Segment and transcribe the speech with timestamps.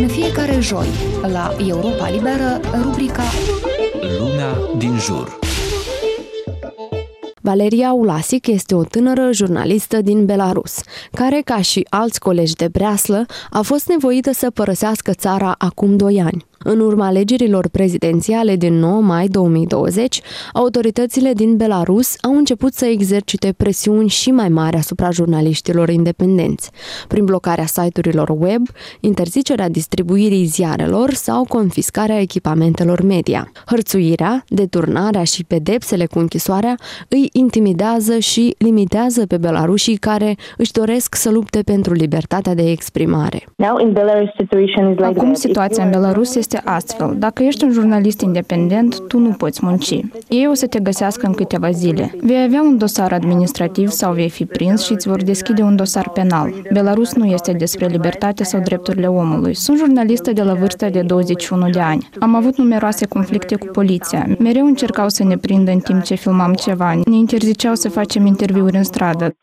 [0.00, 0.86] În fiecare joi,
[1.32, 3.22] la Europa Liberă, rubrica
[4.18, 5.38] Lumea din jur.
[7.40, 10.80] Valeria Ulasic este o tânără jurnalistă din Belarus,
[11.12, 16.20] care, ca și alți colegi de breaslă, a fost nevoită să părăsească țara acum doi
[16.20, 16.46] ani.
[16.68, 20.20] În urma alegerilor prezidențiale din 9 mai 2020,
[20.52, 26.70] autoritățile din Belarus au început să exercite presiuni și mai mari asupra jurnaliștilor independenți,
[27.08, 28.62] prin blocarea site-urilor web,
[29.00, 33.52] interzicerea distribuirii ziarelor sau confiscarea echipamentelor media.
[33.66, 36.74] Hărțuirea, deturnarea și pedepsele cu închisoarea
[37.08, 43.44] îi intimidează și limitează pe belarușii care își doresc să lupte pentru libertatea de exprimare.
[45.02, 47.14] Acum situația în Belarus este este astfel.
[47.18, 50.00] Dacă ești un jurnalist independent, tu nu poți munci.
[50.28, 52.14] Ei o să te găsească în câteva zile.
[52.20, 56.08] Vei avea un dosar administrativ sau vei fi prins și îți vor deschide un dosar
[56.08, 56.52] penal.
[56.72, 59.54] Belarus nu este despre libertate sau drepturile omului.
[59.54, 62.08] Sunt jurnalistă de la vârsta de 21 de ani.
[62.20, 64.26] Am avut numeroase conflicte cu poliția.
[64.38, 66.94] Mereu încercau să ne prindă în timp ce filmam ceva.
[66.94, 69.36] Ne interziceau să facem interviuri în stradă.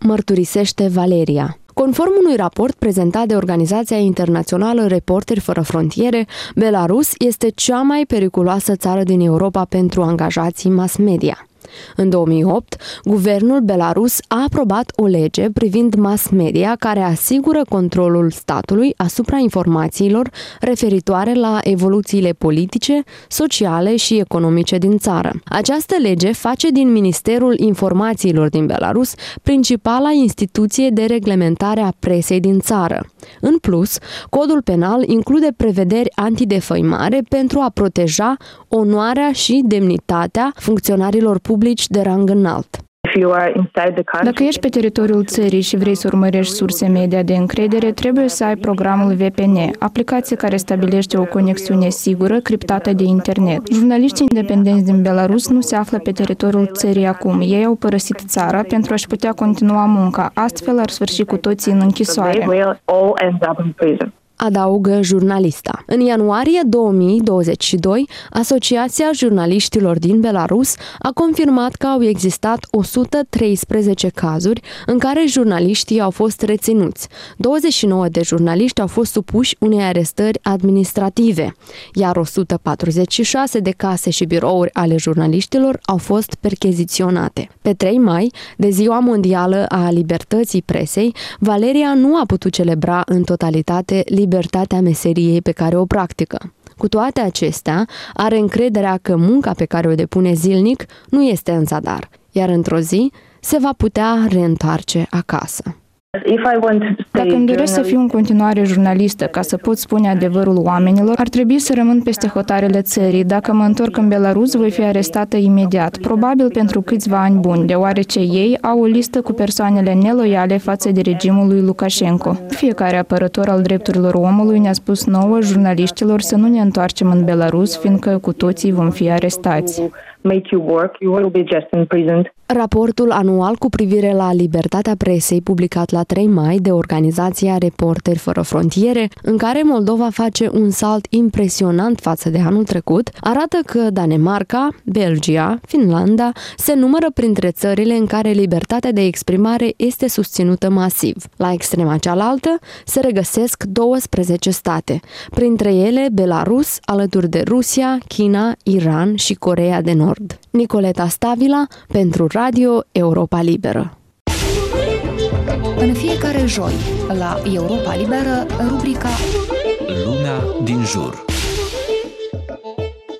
[0.00, 1.59] Mărturisește Valeria.
[1.74, 8.76] Conform unui raport prezentat de Organizația Internațională Reporteri Fără Frontiere, Belarus este cea mai periculoasă
[8.76, 11.49] țară din Europa pentru angajații mass media.
[11.96, 18.92] În 2008, guvernul Belarus a aprobat o lege privind mass media care asigură controlul statului
[18.96, 25.32] asupra informațiilor referitoare la evoluțiile politice, sociale și economice din țară.
[25.44, 32.58] Această lege face din Ministerul Informațiilor din Belarus principala instituție de reglementare a presei din
[32.60, 33.06] țară.
[33.40, 33.98] În plus,
[34.30, 38.36] codul penal include prevederi antidefăimare pentru a proteja
[38.68, 42.89] onoarea și demnitatea funcționarilor publici de rang înalt.
[44.22, 48.44] Dacă ești pe teritoriul țării și vrei să urmărești surse media de încredere, trebuie să
[48.44, 53.72] ai programul VPN, aplicație care stabilește o conexiune sigură, criptată de internet.
[53.72, 57.40] Jurnaliștii independenți din Belarus nu se află pe teritoriul țării acum.
[57.40, 60.30] Ei au părăsit țara pentru a-și putea continua munca.
[60.34, 62.46] Astfel ar sfârși cu toții în închisoare
[64.40, 65.82] adaugă jurnalista.
[65.86, 74.98] În ianuarie 2022, Asociația Jurnaliștilor din Belarus a confirmat că au existat 113 cazuri în
[74.98, 77.08] care jurnaliștii au fost reținuți.
[77.36, 81.54] 29 de jurnaliști au fost supuși unei arestări administrative,
[81.94, 87.48] iar 146 de case și birouri ale jurnaliștilor au fost percheziționate.
[87.62, 93.22] Pe 3 mai, de Ziua Mondială a Libertății Presei, Valeria nu a putut celebra în
[93.22, 96.52] totalitate libertatea libertatea meseriei pe care o practică.
[96.76, 101.64] Cu toate acestea, are încrederea că munca pe care o depune zilnic nu este în
[101.64, 105.76] zadar, iar într-o zi se va putea reîntoarce acasă.
[107.10, 111.28] Dacă îmi doresc să fiu în continuare jurnalistă ca să pot spune adevărul oamenilor, ar
[111.28, 113.24] trebui să rămân peste hotarele țării.
[113.24, 118.18] Dacă mă întorc în Belarus, voi fi arestată imediat, probabil pentru câțiva ani buni, deoarece
[118.18, 122.36] ei au o listă cu persoanele neloiale față de regimul lui Lukashenko.
[122.48, 127.78] Fiecare apărător al drepturilor omului ne-a spus nouă jurnaliștilor să nu ne întoarcem în Belarus,
[127.78, 129.82] fiindcă cu toții vom fi arestați
[130.22, 132.32] make you work, you will be just imprisoned.
[132.46, 138.42] Raportul anual cu privire la libertatea presei, publicat la 3 mai de organizația Reporteri Fără
[138.42, 144.68] Frontiere, în care Moldova face un salt impresionant față de anul trecut, arată că Danemarca,
[144.84, 151.24] Belgia, Finlanda se numără printre țările în care libertatea de exprimare este susținută masiv.
[151.36, 159.16] La extrema cealaltă se regăsesc 12 state, printre ele Belarus, alături de Rusia, China, Iran
[159.16, 160.09] și Corea de Nord.
[160.10, 160.38] Nord.
[160.50, 163.98] Nicoleta Stavila pentru Radio Europa Liberă.
[165.78, 166.72] În fiecare joi,
[167.18, 169.08] la Europa Liberă, rubrica
[170.04, 171.29] Lumea din jur.